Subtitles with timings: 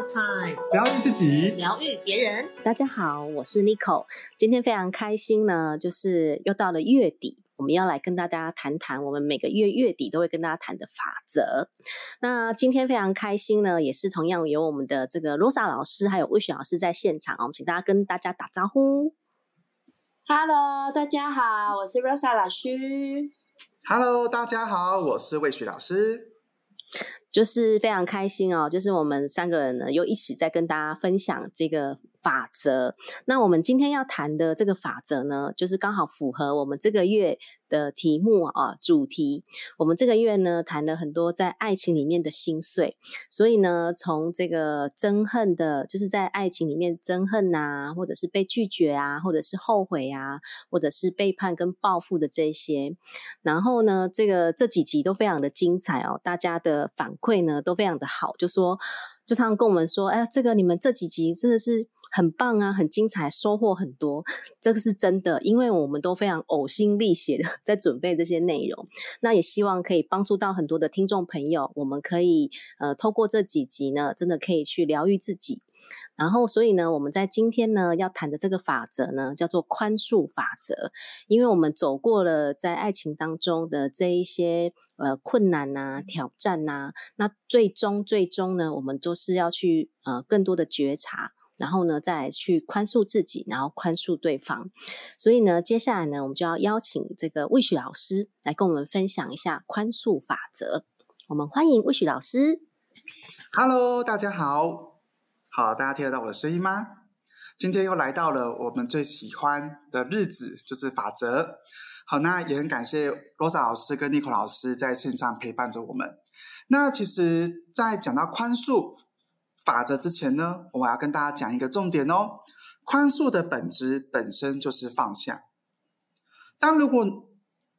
[0.00, 2.48] 疗愈自己，疗愈别人。
[2.64, 4.06] 大家好，我是 Nico，
[4.38, 11.68] 今天非常开心呢，就是又到了月底，我们要来跟大家谈谈我们每个月月底都会跟大家谈的法则。
[12.22, 19.14] 那今天非常开心呢，也是同样有我们的这个 Rosa 老师还有魏雪老师在现场，我们请大家跟大家打招呼。
[20.26, 22.70] Hello，大家好，我是 Rosa 老师。
[23.86, 26.28] Hello，大家好，我是魏雪老师。
[27.30, 32.94] 就是非常开心哦，就是我们三个人呢又一起在跟大家分享这个法则。
[33.24, 37.38] 那我们今天要谈的这个法则呢，就是刚好符合我们这个月
[37.68, 39.44] 的题目啊主题。
[39.78, 42.96] 我们这个月呢谈了很多在爱情里面的心碎，
[43.30, 50.40] 所以呢从这个憎恨的，就是在爱情里面憎恨啊，或者是被拒绝啊，或者是后悔啊，
[50.70, 52.96] 或者是背叛跟报复的这些。
[53.42, 58.78] 然后呢，这个这几集都非常的精彩哦，大家的反馈呢都非常的好，就说
[59.24, 64.24] 就常常跟我们说，哎，这个你们这几集真的是很棒啊，很精彩，收获很多，
[64.60, 68.88] 这个是真的，因为我们都非常呕心沥血的 在准备这些内容，
[69.20, 75.62] 那也希望可以帮助到很多的听众朋友，我们可以呃透过这几集呢，真的可以去疗愈自己。
[76.14, 80.92] 然后，所以呢，我们在今天呢要谈的这个法则呢，叫做宽恕法则。
[81.26, 94.70] 因为我们走过了在爱情当中的这一些呃困难呐、挑战呐、那最终最终呢，我们都是要去呃更多的觉察，然后呢再去宽恕自己，然后宽恕对方。
[95.16, 100.86] 所以呢，接下来呢，我们就要邀请这个魏许老师来跟我们分享一下宽恕法则。
[101.28, 102.62] 我们欢迎魏许老师。
[103.52, 105.00] Hello，大家好，
[105.50, 106.86] 好，大家听得到我的声音吗？
[107.58, 111.58] 今天又来到了我们最喜欢的日子，就是法则。
[112.06, 116.18] 好，那也很感谢罗莎老师跟 Nico 老师在线上陪伴着我们。
[116.68, 118.96] 那其实，在讲到宽恕
[119.70, 122.40] 法则之前呢，我要跟大家讲一个重点哦。
[122.84, 125.44] 宽恕的本质本身就是放下。
[126.58, 127.06] 当如果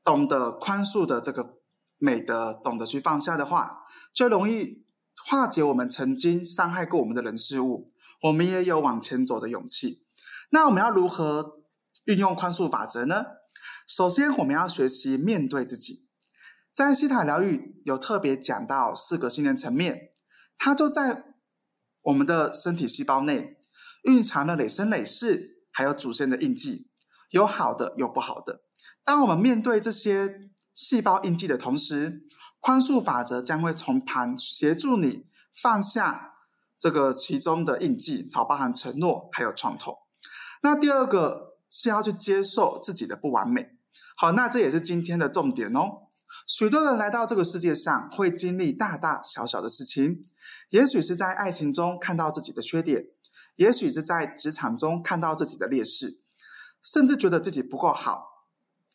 [0.01, 1.57] 懂得宽恕的这个
[1.97, 3.79] 美德，懂得去放下的话，
[4.13, 4.85] 就容易
[5.27, 7.91] 化解我们曾经伤害过我们的人事物，
[8.23, 10.05] 我们也有往前走的勇气。
[10.51, 11.59] 那我们要如何
[12.05, 13.25] 运用宽恕法则呢？
[13.85, 16.07] 首先，我们要学习面对自己。
[16.73, 20.13] 在西塔疗愈有特别讲到四个信念层面，
[20.57, 21.30] 它就在
[22.03, 23.57] 我们的身体细胞内
[24.03, 26.89] 蕴藏了累生累世，还有祖先的印记，
[27.29, 28.63] 有好的，有不好的。
[29.03, 32.23] 当我们面对这些细胞印记的同时，
[32.59, 36.33] 宽恕法则将会从旁协助你放下
[36.79, 39.97] 这个其中的印记，好，包含承诺还有创痛。
[40.63, 43.77] 那第二个是要去接受自己的不完美，
[44.15, 46.07] 好，那这也是今天的重点哦。
[46.47, 50.23] 许多人来到这个世界上，会经历大大小小的事情，
[50.71, 53.05] 也许是在爱情中看到自己的缺点，
[53.55, 56.19] 也许是在职场中看到自己的劣势，
[56.83, 58.47] 甚至觉得自己不够好，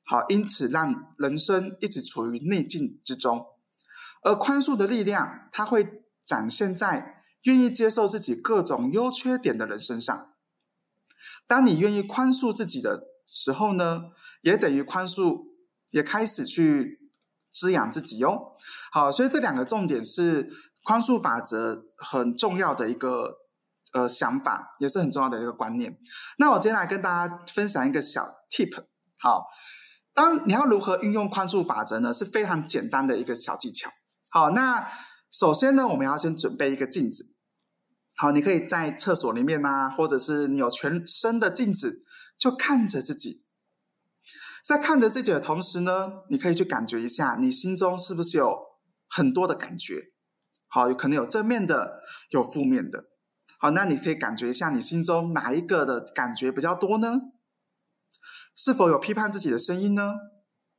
[0.04, 3.46] 好，因此让人生一直处于逆境之中。
[4.22, 10.32] 而宽恕的力量，它会展现在愿意接受自己各种优缺点的人身上。
[11.46, 14.10] 当你愿意宽恕自己的时候呢，
[14.40, 15.46] 也等于宽恕，
[15.90, 17.10] 也开始去
[17.52, 18.56] 滋养自己哟。
[18.90, 20.50] 好，所以这两个重点是
[20.86, 23.38] 宽恕法则很重要的一个
[23.92, 25.98] 呃想法，也是很重要的一个观念。
[26.38, 28.84] 那我今天来跟大家分享一个小 tip。
[29.18, 29.46] 好，
[30.14, 32.12] 当你要如何运用宽恕法则呢？
[32.12, 33.90] 是非常简单的一个小技巧。
[34.30, 34.88] 好，那
[35.32, 37.34] 首先呢，我们要先准备一个镜子。
[38.14, 42.04] 好，你可以在厕所里面啊，或者是你有全身的镜子，
[42.38, 43.44] 就看着自己。
[44.64, 48.56] 在看着自己的同时呢，你可以去感觉一下，你心中是不是有
[49.08, 50.12] 很多的感觉？
[50.76, 53.06] 好，有可能有正面的，有负面的。
[53.58, 57.18] 好，那你可以感觉一下，你心中哪一个的感觉比较多呢？
[58.54, 60.16] 是否有批判自己的声音呢？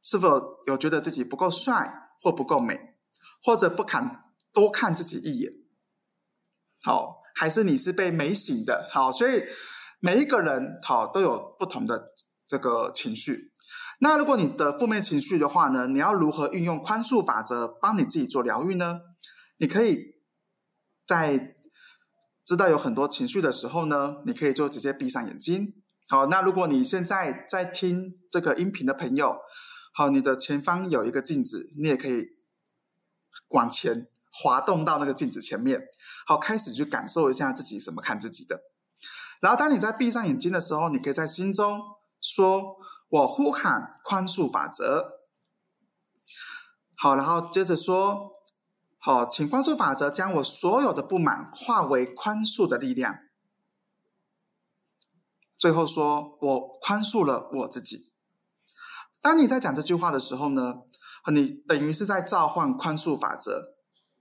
[0.03, 1.91] 是否有觉得自己不够帅
[2.21, 2.77] 或不够美，
[3.41, 5.51] 或者不敢多看自己一眼？
[6.83, 8.87] 好，还是你是被美醒的？
[8.93, 9.45] 好，所以
[9.99, 12.09] 每一个人好都有不同的
[12.45, 13.51] 这个情绪。
[13.99, 18.99] 那如果你的负面情绪的话呢，你要如何运用宽恕法则帮你自己做疗愈呢？
[19.57, 20.15] 你可以
[21.05, 21.55] 在
[22.43, 25.81] 知道有很多情绪的时候呢，你可以就直接闭上眼睛。
[26.09, 29.37] 好，那如果你现在在听这个音频的朋友，
[29.93, 32.37] 好，你的前方有一个镜子，你也可以
[33.49, 35.87] 往前滑动到那个镜子前面，
[36.25, 38.61] 好，开始去感受一下自己怎么看自己的。
[39.39, 41.81] 然后，当你在闭上眼睛的时候，你可以在心中
[42.21, 42.77] 说
[43.09, 45.19] ：“我呼喊宽恕法则。”
[46.95, 48.31] 好，然后接着说
[49.07, 53.19] ：“好，请宽恕法则将我所有的不满化为宽恕的力量。
[55.57, 58.11] 最后说，我宽恕了我自己。
[59.21, 60.81] 当你在讲这句话的时候呢，
[61.31, 63.77] 你等于是在召唤宽恕法则，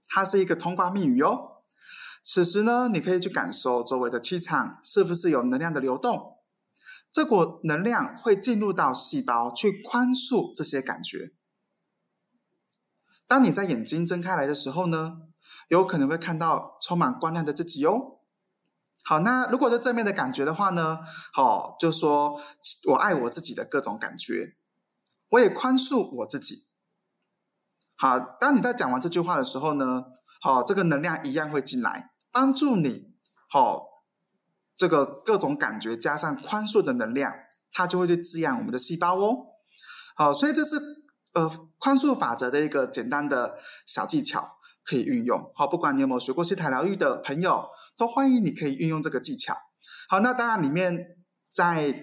[0.07, 1.63] 它是一个通关密语哦。
[2.23, 6.37] 此时呢，你可以去感受周围的气场是不是有能量的流动，
[7.11, 11.33] 这股能量会进入到细胞去宽恕这些感觉。
[13.27, 15.17] 当你在眼睛睁开来的时候呢，
[15.67, 18.19] 有可能会看到充满光亮的自己哦。
[19.03, 20.99] 好，那如果是正面的感觉的话呢，
[21.31, 22.41] 好，就说
[22.87, 24.55] 我爱我自己的各种感觉，
[25.29, 26.65] 我也宽恕我自己。
[27.95, 30.05] 好，当你在讲完这句话的时候呢，
[30.41, 32.11] 好，这个能量一样会进来。
[32.31, 33.13] 帮助你，
[33.49, 34.03] 好，
[34.75, 37.33] 这个各种感觉加上宽恕的能量，
[37.71, 39.37] 它就会去滋养我们的细胞哦。
[40.15, 40.79] 好，所以这是
[41.37, 45.39] 呃宽恕法则的一个简单的小技巧，可以运用。
[45.53, 47.63] 好，不管你有没有学过西塔疗愈的朋友，
[47.95, 49.55] 都欢迎你可以运用这个技巧。
[50.09, 50.97] 好，那当然里面
[51.53, 51.93] 在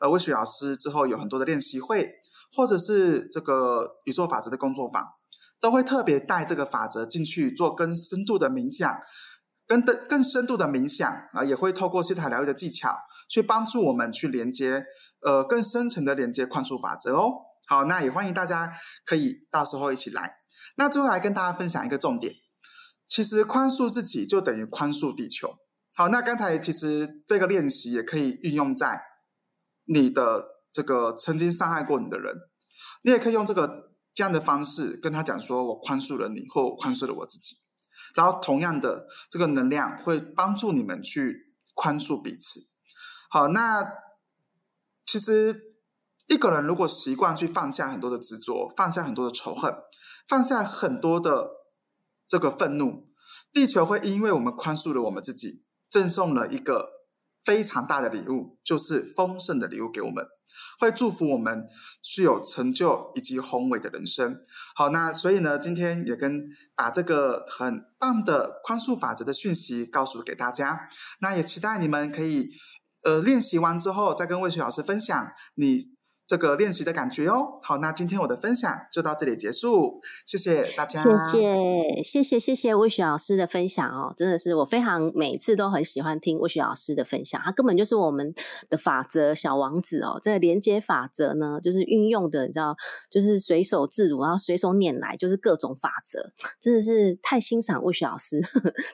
[0.00, 2.08] 呃魏雪老师之后有很多的练习会，
[2.56, 5.04] 或者是这个宇宙法则的工作坊，
[5.60, 8.98] 都会特别带这个法则进去做更深度的冥想。
[9.66, 12.96] 更的更深度的冥想啊，也会透过西塔疗愈的技巧，
[13.28, 14.86] 去帮助我们去连接，
[15.20, 17.47] 呃，更深层的连接宽恕法则哦。
[17.68, 18.72] 好，那也欢迎大家
[19.04, 20.38] 可以到时候一起来。
[20.76, 22.34] 那最后来跟大家分享一个重点，
[23.06, 25.58] 其实宽恕自己就等于宽恕地球。
[25.94, 29.02] 好，那刚才其实这个练习也可以运用在
[29.84, 32.34] 你的这个曾经伤害过你的人，
[33.02, 37.54] 你也可以用这个这样的方式跟他讲说，我宽恕了你，或宽恕了我自己。
[38.14, 42.60] 然后，同样的这个能量会帮助你们去宽恕彼此。
[43.28, 43.84] 好，那
[45.04, 45.67] 其实
[46.28, 49.74] 一个人如果习惯去放下很多的执着，放下很多的仇恨，
[50.28, 51.48] 放下很多的
[52.28, 53.08] 这个愤怒，
[53.50, 56.90] 地球会因为我们宽恕了我们自己，赠送了一个
[57.42, 60.26] 非常大的礼物，就是丰盛的礼物给我们。
[60.78, 61.66] 会祝福我们
[62.02, 64.38] 具有成就以及宏伟的人生。
[64.76, 66.44] 好，那所以呢，今天也跟
[66.76, 70.88] 把这个很棒的宽恕法则的讯息告诉给大家。
[71.20, 72.50] 那也期待你们可以
[73.02, 75.96] 呃练习完之后，再跟魏雪老师分享你。
[76.28, 77.58] 这个练习的感觉哦。
[77.62, 81.02] 好，那今天我的分享就到这里结束，谢谢大家。
[81.26, 88.34] 谢谢，谢谢，谢谢魏雪老师的分享哦，真的是我非常每次都很喜欢听魏雪老师的分享，他根本就是我们
[88.68, 90.20] 的法则小王子哦。
[90.22, 92.76] 这个连接法则呢，就是运用的，你知道，
[93.10, 96.30] 就是随手自如，然后随手拈来，就是各种法则，
[96.60, 98.38] 真的是太欣赏魏雪老师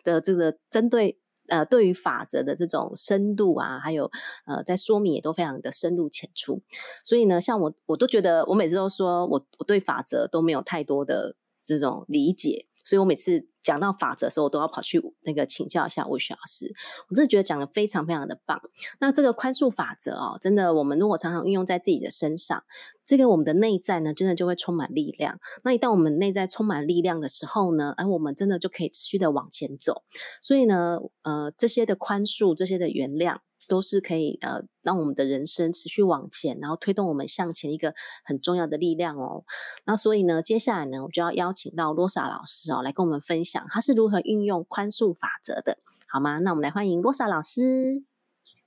[0.05, 1.19] 的这个针对。
[1.49, 4.11] 呃，对于法则的这种深度啊，还有
[4.47, 6.63] 呃，在说明也都非常的深入浅出。
[7.05, 13.49] 所以呢，像我，我都觉得，我每次都说我我对法则都没有太多的这种理解，所以我每次。
[13.65, 16.73] 讲到法则的时候，我都要跑去那个请教一下魏雪老师。
[17.09, 18.61] 我真的觉得讲的非常非常的棒。
[19.01, 22.63] 那这个宽恕法则哦，真的，我们如果常常运用在自己的身上，
[23.05, 25.41] 这个我们的内在呢，真的就会充满力量。
[25.65, 30.03] 那一旦我们内在充满力量的时候呢，哎，我们真的就可以持续的往前走。
[30.43, 33.39] 所以呢，呃，这些的宽恕，这些的原谅。
[33.69, 37.95] 都是可以呃，让我们的人生持续往前，然后推动我们向前一个
[38.25, 39.45] 很重要的力量哦。
[39.85, 46.39] 那所以呢，接下来呢，我就要邀请到罗莎老师哦，来跟我们分享他是如何运用宽恕法则的，好吗？
[46.39, 48.05] 那我们来欢迎罗莎老师。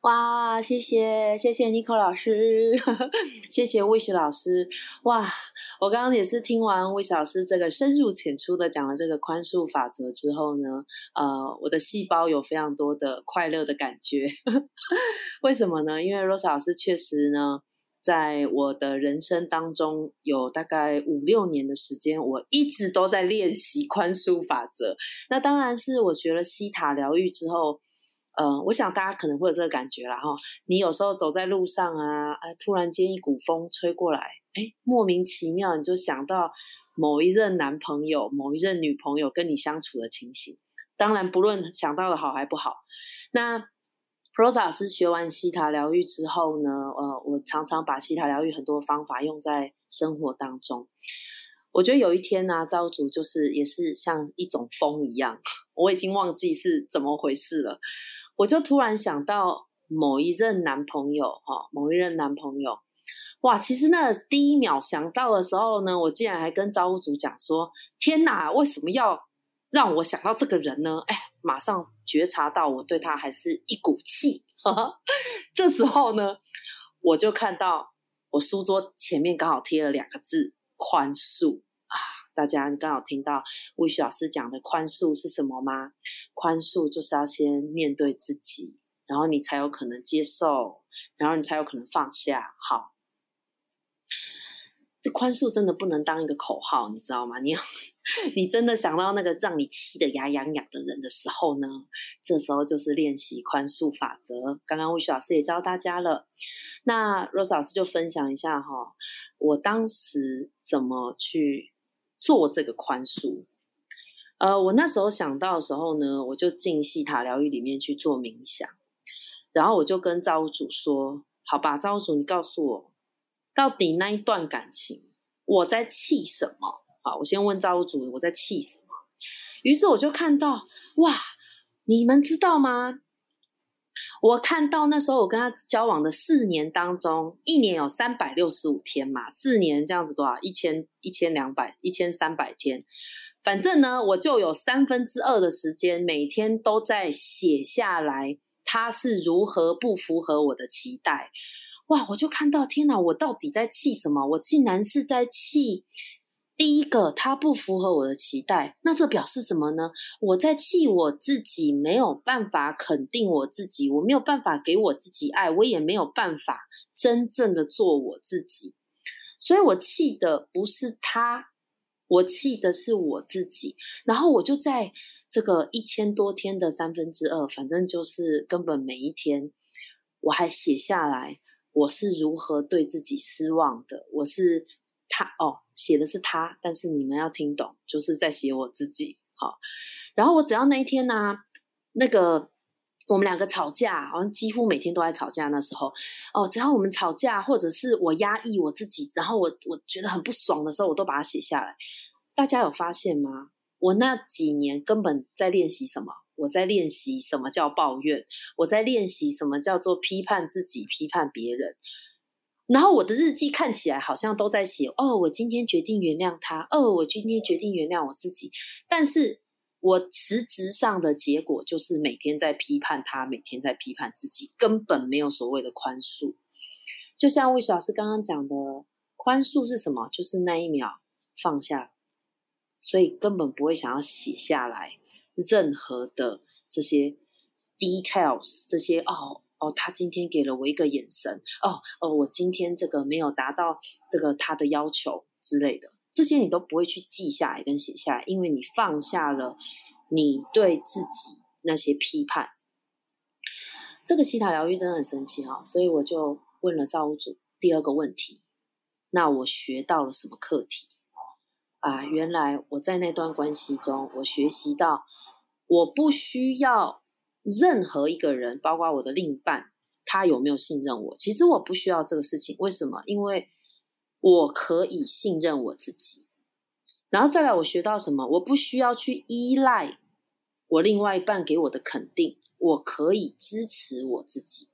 [0.07, 2.71] 哇，谢谢谢谢 Nico 老师，
[3.51, 4.65] 谢谢 Wish 老师。
[5.03, 5.27] 哇，
[5.81, 10.69] 我刚刚也是听完 Wish 老师这个深入浅出的讲了这个宽恕法则之后呢，
[11.13, 14.29] 呃，我的细胞有非常多的快乐的感觉。
[15.43, 16.01] 为什么呢？
[16.01, 17.59] 因为 Rose 老师确实呢，
[18.01, 24.95] 在我的人生当中有大概五六年的时间，我一直都在练习宽恕法则。
[25.29, 27.81] 那当然是我学了西塔疗愈之后。
[28.37, 30.35] 呃，我想大家可能会有这个感觉了哈。
[30.67, 34.19] 你有时候走在路上啊，哎，突然间一股风吹过来，
[34.53, 36.53] 哎，莫名其妙你就想到
[36.95, 40.57] 某一任男朋友、某一任女朋友跟你相处的情形。
[40.95, 42.75] 当然，不论想到的好还不好。
[43.31, 43.59] 那
[44.35, 50.87] Rose 老师学完西塔疗愈之后呢，呃，我常常把西塔疗愈很多方法用在生活当中。
[51.71, 55.39] 我觉得有一天呢，造物主就是也是像一种风一样，
[55.75, 57.79] 我已经忘记是怎么回事了。
[58.37, 62.79] 我就突然想到某一任男朋友，哈，某一任男朋友，
[63.41, 63.57] 哇！
[63.57, 69.27] 其实那第一秒想到的时候呢，我竟然还跟招呼主讲说：“天哪，为什么要
[69.71, 74.43] 让我想到这个人呢？”哎，马上觉察到我对他还是一股气。
[75.53, 76.37] 这时候呢，
[76.99, 77.93] 我就看到
[78.31, 81.61] 我书桌前面刚好贴了两个字：宽恕。
[82.37, 83.43] 大家刚好听到
[83.77, 85.93] 魏旭老师讲的宽恕是什么吗？
[86.35, 88.77] 宽恕就是要先面对自己，
[89.07, 90.83] 然后你才有可能接受，
[91.17, 92.53] 然后你才有可能放下。
[92.59, 92.93] 好。
[95.01, 97.39] 这宽恕真的不能当一个口号，你知道吗？
[97.39, 97.55] 你
[98.35, 101.67] 你真的想到那个让你气得牙痒痒的人的时候呢，
[102.23, 104.59] 这时候就是练习宽恕法则。
[104.65, 106.27] 刚刚魏旭老师也教大家了，
[106.83, 108.67] 那 Rose 老师就分享一下哈，
[109.37, 111.71] 我当时怎么去
[112.19, 113.45] 做这个宽恕。
[114.37, 118.69] 呃，我那时候想到的时候呢，我就进西塔疗愈里面去做冥想，
[119.51, 122.91] 然后我就跟造物主说：“好吧，造物主，你告诉我。”
[123.55, 125.05] 到底那一段感情，
[125.43, 126.83] 我在气什么？
[127.01, 128.93] 好，我先问造物主，我在气什么？
[129.63, 131.13] 于是我就看到，哇，
[131.85, 132.99] 你们知道吗？
[134.21, 140.37] 我看到那时候我跟他交往的四年当中，一年有三百六十五天嘛，四年这样子多少？
[140.41, 142.83] 一千一千两百一千三百天，
[143.43, 151.31] 反正呢，我就有三分之二的时间，每天都在写下来，他是如何不符合我的期待。
[151.87, 152.05] 哇！
[152.09, 152.99] 我就看到，天哪！
[152.99, 154.27] 我到底在气什么？
[154.31, 155.85] 我竟然是在气
[156.57, 158.77] 第一个，他不符合我的期待。
[158.81, 159.91] 那这表示什么呢？
[160.19, 168.73] 我在气我自己没有办法肯定我自己，我没有办法给我自己爱，我也没有办法真正的做我自己。
[169.39, 171.49] 所以我气的不是他，
[172.07, 173.75] 我气的是我自己。
[174.03, 174.91] 然后我就在
[175.29, 179.51] 这个一千多天的三分之二，反正就是根本每一天，
[180.21, 181.39] 我还写下来。
[181.71, 184.07] 我是如何对自己失望的？
[184.13, 184.65] 我是
[185.09, 189.17] 他哦，写的是他，但是你们要听懂，就是在写我自己。
[189.33, 189.57] 好，
[190.15, 191.37] 然后我只要那一天呢，
[191.93, 192.49] 那个
[193.07, 195.47] 我们两个吵架，好像几乎每天都在吵架。
[195.49, 195.93] 那时候
[196.33, 201.75] 哦，只要我们吵架，或者是我压抑我自己，然后我我觉得很不爽的时候，我都把它写下来。
[202.33, 203.49] 大家有发现吗？
[203.79, 206.13] 我那几年根本在练习什么？
[206.35, 208.25] 我在练习什么叫抱怨，
[208.57, 211.75] 我在练习什么叫做批判自己、批判别人。
[212.67, 218.51] 然后我的日记看起来好像都在写哦，我今天决定原谅他，哦，我今天决定原谅我自己。
[218.87, 219.41] 但是
[219.79, 226.35] 我实质上的结果就是每天在批判他，每天在批判自己，根本没有所谓的宽恕。
[227.17, 228.55] 就像魏老师刚刚讲的，
[229.15, 230.09] 宽恕是什么？
[230.11, 230.99] 就是那一秒
[231.41, 231.93] 放下，
[232.81, 234.97] 所以根本不会想要写下来。
[235.35, 237.15] 任何的这些
[237.79, 243.79] details，这些哦哦，他今天给了我一个眼神，哦哦，我今天这个没有达到
[244.11, 249.57] 这个他的要求之类的，这些你都不会去记下来跟写下来，因为你放下了
[250.09, 252.49] 你对自己那些批判。
[254.05, 258.41] 这个西塔疗愈真的很神奇哈，所以我就问了造物主第二个问题：
[259.09, 260.87] 那我学到了什么课题？
[261.79, 265.05] 啊，原来我在那段关系中，我学习到。
[265.69, 267.01] 我不需要
[267.47, 269.71] 任何一个人，包括我的另一半，
[270.05, 271.15] 他有没有信任我？
[271.17, 272.55] 其实我不需要这个事情。
[272.59, 273.01] 为什么？
[273.05, 273.47] 因为
[274.19, 276.25] 我可以信任我自己。
[277.09, 278.27] 然后再来，我学到什么？
[278.27, 279.97] 我不需要去依赖
[280.67, 284.67] 我另外一半给我的肯定，我可以支持我自己。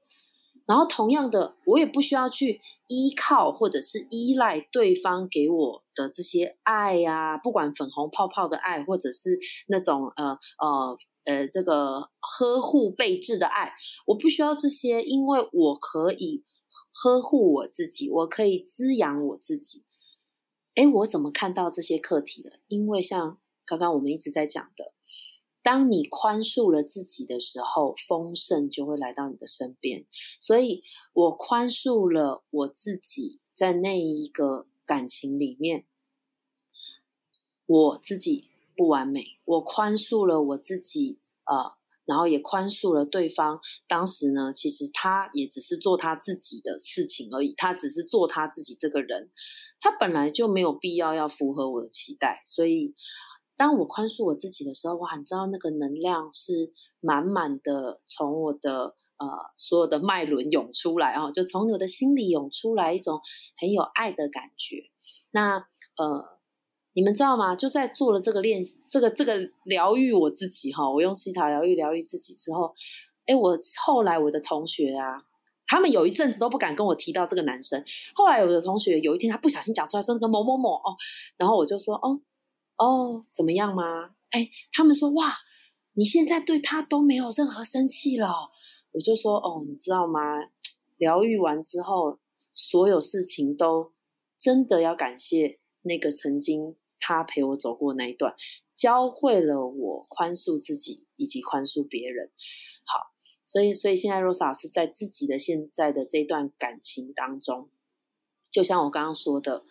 [0.65, 9.37] 然后同样的，我也不需要去依靠或者是依赖对方给我的这些爱呀，不管粉红泡泡的爱，或者是
[9.67, 13.73] 那种呃呃呃这个呵护备至的爱，
[14.07, 16.43] 我不需要这些，因为我可以
[16.91, 19.83] 呵护我自己，我可以滋养我自己。
[20.75, 22.59] 哎，我怎么看到这些课题的？
[22.67, 24.93] 因为像刚刚我们一直在讲的。
[25.61, 30.05] 当你宽恕了自己的时候，丰盛就会来到你的身边。
[30.41, 35.85] 所以我宽恕了我自己，在那一个感情里面，
[37.65, 41.73] 我自己不完美，我宽恕了我自己，呃，
[42.05, 43.59] 然后也宽恕了对方。
[43.87, 49.31] 当时呢，其实他也只是做他自己的事情而已，他只是做他自己这个人，
[49.79, 52.93] 他本来就没有必要要符合我的期待，所以。
[53.55, 59.27] 当我宽恕我自己的时候，哇，你知道那个能量是满满的，从我的呃
[59.57, 63.21] 所有的脉轮涌出来啊，就从我的心里涌出来一种
[63.55, 64.89] 很有爱的感觉。
[65.29, 66.39] 那呃，
[66.93, 67.55] 你们知道吗？
[67.55, 72.73] 就在做了这个练，这个这个疗愈我自己哈，我用西塔疗愈疗愈自己之后，
[73.25, 75.17] 哎，我后来我的同学啊，
[75.67, 77.83] 他们有一阵子都不敢跟我提到这个男生。
[78.15, 80.95] 后来我的同学有一天他不小心讲出来说那个某某某哦，
[81.38, 82.21] 然后我就说哦。
[82.75, 83.83] 哦，怎么样吗？
[84.31, 85.31] 哎，他们说哇，
[85.93, 88.50] 你现在对他都没有任何生气了。
[88.93, 90.19] 我就说哦，你知道吗？
[90.97, 92.17] 疗愈完之后，
[92.51, 93.91] 所有事情都
[94.39, 98.33] 真的要感谢那个曾经他陪我走过那一段，
[98.77, 102.31] 教会了我宽恕自己以及宽恕别人。
[102.86, 103.12] 好，
[103.45, 107.69] 所以所以现在 Rosa 是在自己的现在的这段感情当中，
[108.50, 109.65] 就像我刚刚说的，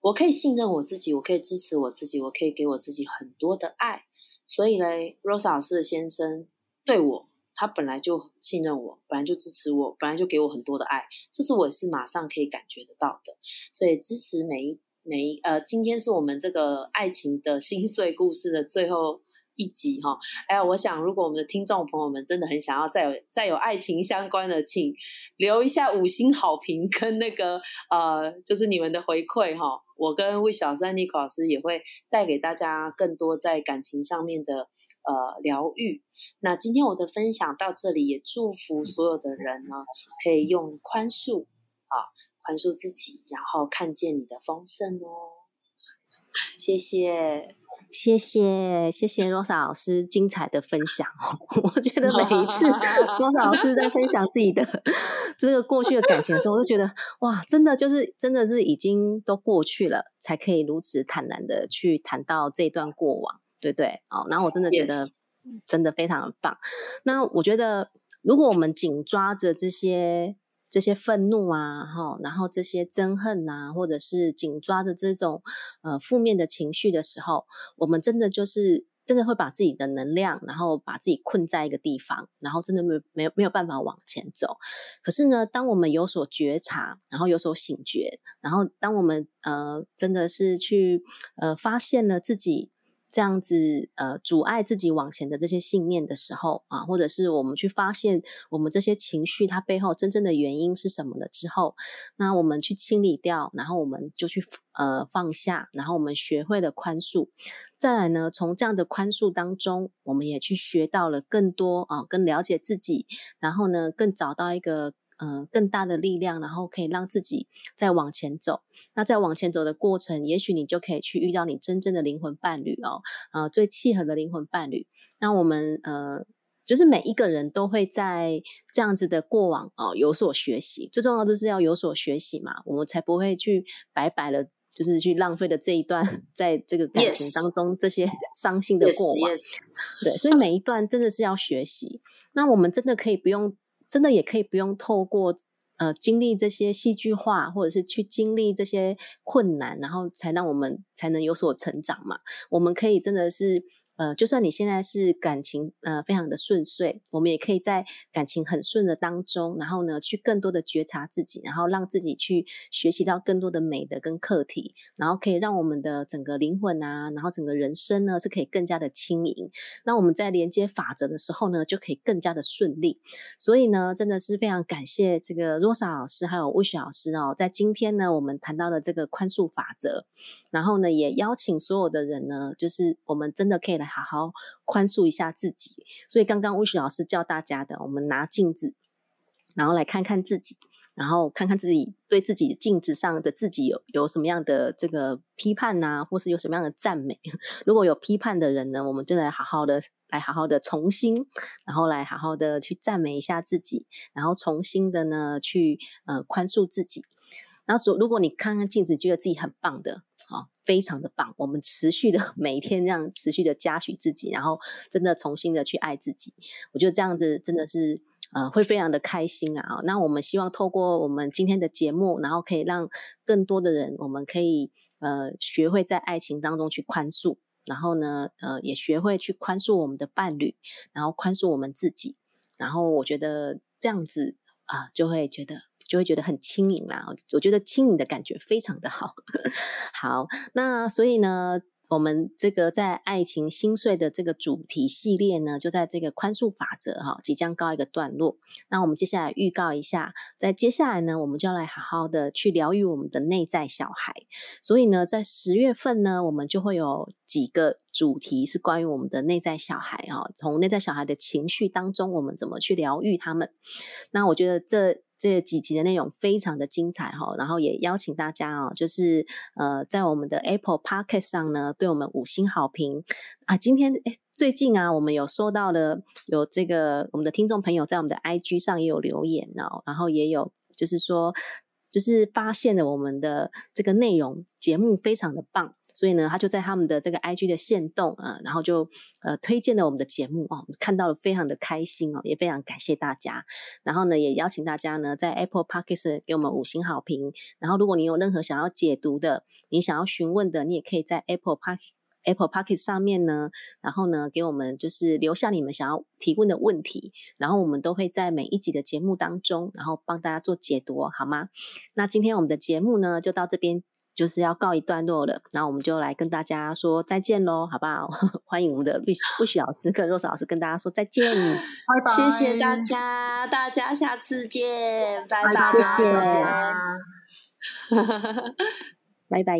[0.00, 4.06] 我可以信任我自己，我可以支持我自己，我可以给我自己很多的爱。
[4.46, 6.48] 所以嘞，Rosa 老师的先生
[6.84, 13.36] 对我，他本来就信任我，本来就支持我，本来就给我很多的爱，这是我是马上可以感觉得到的。
[13.72, 19.20] 所以支持每一每呃，今天是我们这个爱情的心碎故事的最后。
[19.56, 20.16] 一集哈，
[20.48, 24.94] 哎呀，我想如果我们的听众朋友们真的很想要再有再有爱情相关的，请
[25.36, 29.82] 留一下五星好评跟那个呃，就是你们的回馈哈。
[29.98, 36.00] 我跟魏小三妮可老师也会带给大家更多在感情上面的呃疗愈。
[36.40, 39.84] 那今天我的分享到这里，也祝福所有的人呢，
[40.24, 41.44] 可以用宽恕，
[42.50, 45.46] 宽恕自己，然后看见你的丰盛哦。
[46.58, 47.54] 谢谢。
[47.92, 51.38] 谢谢谢谢罗莎老师精彩的分享哦！
[51.74, 52.66] 我觉得每一次
[53.18, 54.64] 罗莎老师在分享自己的
[55.36, 56.88] 这个过去的感情的时候，我都觉得
[57.20, 64.02] 哇，真的就是真的是已经都过去了，才可以如此坦然的去谈到这段过往，对不对？
[64.10, 65.08] 哦，然后我真的觉得
[65.66, 66.56] 真的非常的棒。
[67.04, 67.90] 那我觉得，
[68.22, 70.36] 如果我们紧抓着这些。
[70.70, 75.42] 这些愤怒啊，哈，然后这些憎恨啊，或者是紧抓的这种
[75.82, 77.44] 呃负面的情绪的时候，
[77.76, 84.58] 我们真的就是真的会把自己的能量，然后把自己困在一个地方，然后真的没没有没有办法往前走。
[85.02, 91.02] 可是呢，当我们有所觉察，然后有所醒觉，然后当我们呃真的是去
[91.36, 92.70] 呃发现了自己。
[93.10, 101.74] 这样子，呃，阻碍自己往前的这些信念的时候啊，或者是我们去发现我们这些情绪它背后真正的原因是什么了之后，
[102.16, 104.42] 那我们去清理掉，然后我们就去
[104.74, 107.28] 呃放下，然后我们学会了宽恕，
[107.78, 113.06] 再来呢，从这样的宽恕当中，我们也去学到了更多啊，更了解自己，
[113.38, 114.94] 然后呢，更找到一个。
[115.22, 118.62] 嗯，更大的力量，然后可以让自己再往前走。
[118.94, 123.02] 那在往前走的过程，也许你就可以去遇到你真正的灵魂伴侣哦，
[123.34, 124.86] 呃，最契合的灵魂伴侣。
[125.18, 126.24] 那我们呃，
[126.64, 128.40] 就是每一个人都会在
[128.72, 130.88] 这样子的过往哦有所学习。
[130.90, 139.32] 最重要的是要有所学习嘛，我们才不会去白白的，就是去浪费的这一段在这个感情当中这些 伤心的过往。
[140.02, 142.00] 对，所以每一段真的是要学习。
[142.32, 143.54] 那我们真的可以不用。
[143.90, 145.36] 真的也可以不用透过
[145.76, 152.20] 呃经历这些戏剧化，或者是去经历这些困难，然后才让我们才能有所成长嘛。
[152.50, 153.64] 我们可以真的是。
[154.00, 169.50] 呃，就算你现在是感情呃非常的顺遂，我们也可以在感情很顺的当中，然后呢，去更多的觉察自己，然后让自己去学习到更多的美的跟课题，然后可以让我们的整个灵魂啊，然后整个人生呢是可以更加的轻盈。
[169.84, 173.02] 那我们在连接法则的时候呢，就可以更加的顺利。
[173.38, 180.06] 所以呢，真的是非常感谢这个 Rosa 老师还有魏雪老师哦，在今天呢，我们谈到了这个宽恕法则，
[180.48, 183.89] 然后呢，也邀请所有的人呢，就是我们真的可以来。
[183.90, 184.32] 好好
[184.64, 188.74] 宽恕一下自己，所以刚刚魏雪老师教大家的，我们拿镜子，
[189.54, 190.56] 然后来看看自己，
[190.94, 197.18] 然后看看自己对自己镜子上的自己有有什么样的这个批判呐，或是有什么样的赞美。
[197.66, 201.26] 如果有批判的人呢，我们就来好好的来好好的重新，
[201.64, 207.04] 然后来好好的去赞美一下自己，然后重新的呢去呃宽恕自己。
[207.66, 216.32] 然后说，如果你看看镜子，觉得自己很棒的，啊，非常的棒，我们持续的 每一天这样持续的嘉许自己，然后真的重新的去爱自己，
[216.72, 218.00] 我觉得这样子真的是
[218.32, 219.80] 呃会非常的开心啊。
[219.82, 222.88] 那我们希望透过我们今天的节目，然后可以让
[223.24, 230.54] 更多的人，我们可以呃学会在爱情当中去宽恕，然后呢呃也学会去宽恕我们的伴侣，
[230.92, 232.16] 然后宽恕我们自己，
[232.56, 235.69] 然后我觉得这样子啊就会觉得。
[235.90, 239.12] 就会觉得很轻盈啦，我觉得轻盈的感觉非常的好。
[239.92, 248.36] 好，那所以呢，我们这个在爱情心碎的这个主题系列呢，就在这个宽恕法则哈，即将告一个段落。
[248.68, 254.14] 那我们接下来预告一下，在接下来呢，我们就要来好好的去疗愈我们的内在小孩。
[254.62, 263.50] 所以呢，在十月份呢，我们就会有几个主题是关于我们的内在小孩哈，从内在小孩的情绪当中，我们怎么去疗愈他们？
[264.12, 265.02] 那我觉得这。
[265.20, 273.04] 这几集的内容非常的精彩哈，然后也邀请大家哦，就是呃，在我们的 Apple Podcast 上呢，对我们五星好评
[273.44, 273.58] 啊。
[273.58, 281.34] 今天诶最近啊，我们有收到了有这个我们的听众朋友在我们的 IG 上也有留言哦，然后也有就是说，
[281.90, 285.74] 就是发现了我们的这个内容节目非常的棒。
[286.00, 288.88] 所以呢，他就在他们的这个 IG 的线动啊，然后就
[289.20, 293.44] 呃推荐了我们的节目哦，看到了非常的开心哦，也非常感谢大家。
[293.82, 297.34] 然后呢，也邀请大家呢在 Apple Podcast 给我们五星好评。
[297.58, 301.80] 然后，如果你有任何想要解读的，你想要询问的，你也可以在 Apple Park
[302.24, 303.50] Apple Pocket 上面呢，
[303.82, 311.50] 然后呢，给我们就是留下你们想要提问的问题，然后我们都会在每一集的节目当中，然后帮大家做解读，好吗？
[311.92, 313.82] 那今天我们的节目呢，就到这边
[314.14, 318.08] 就是要告一段落了，那我们就来跟大家说再见喽，好不好？
[318.44, 326.12] 欢迎我们的律师魏许老师跟 Rose 老师跟大家说再见，拜拜，谢谢大家，大家下次见，拜拜，谢谢，
[329.30, 329.54] 拜拜。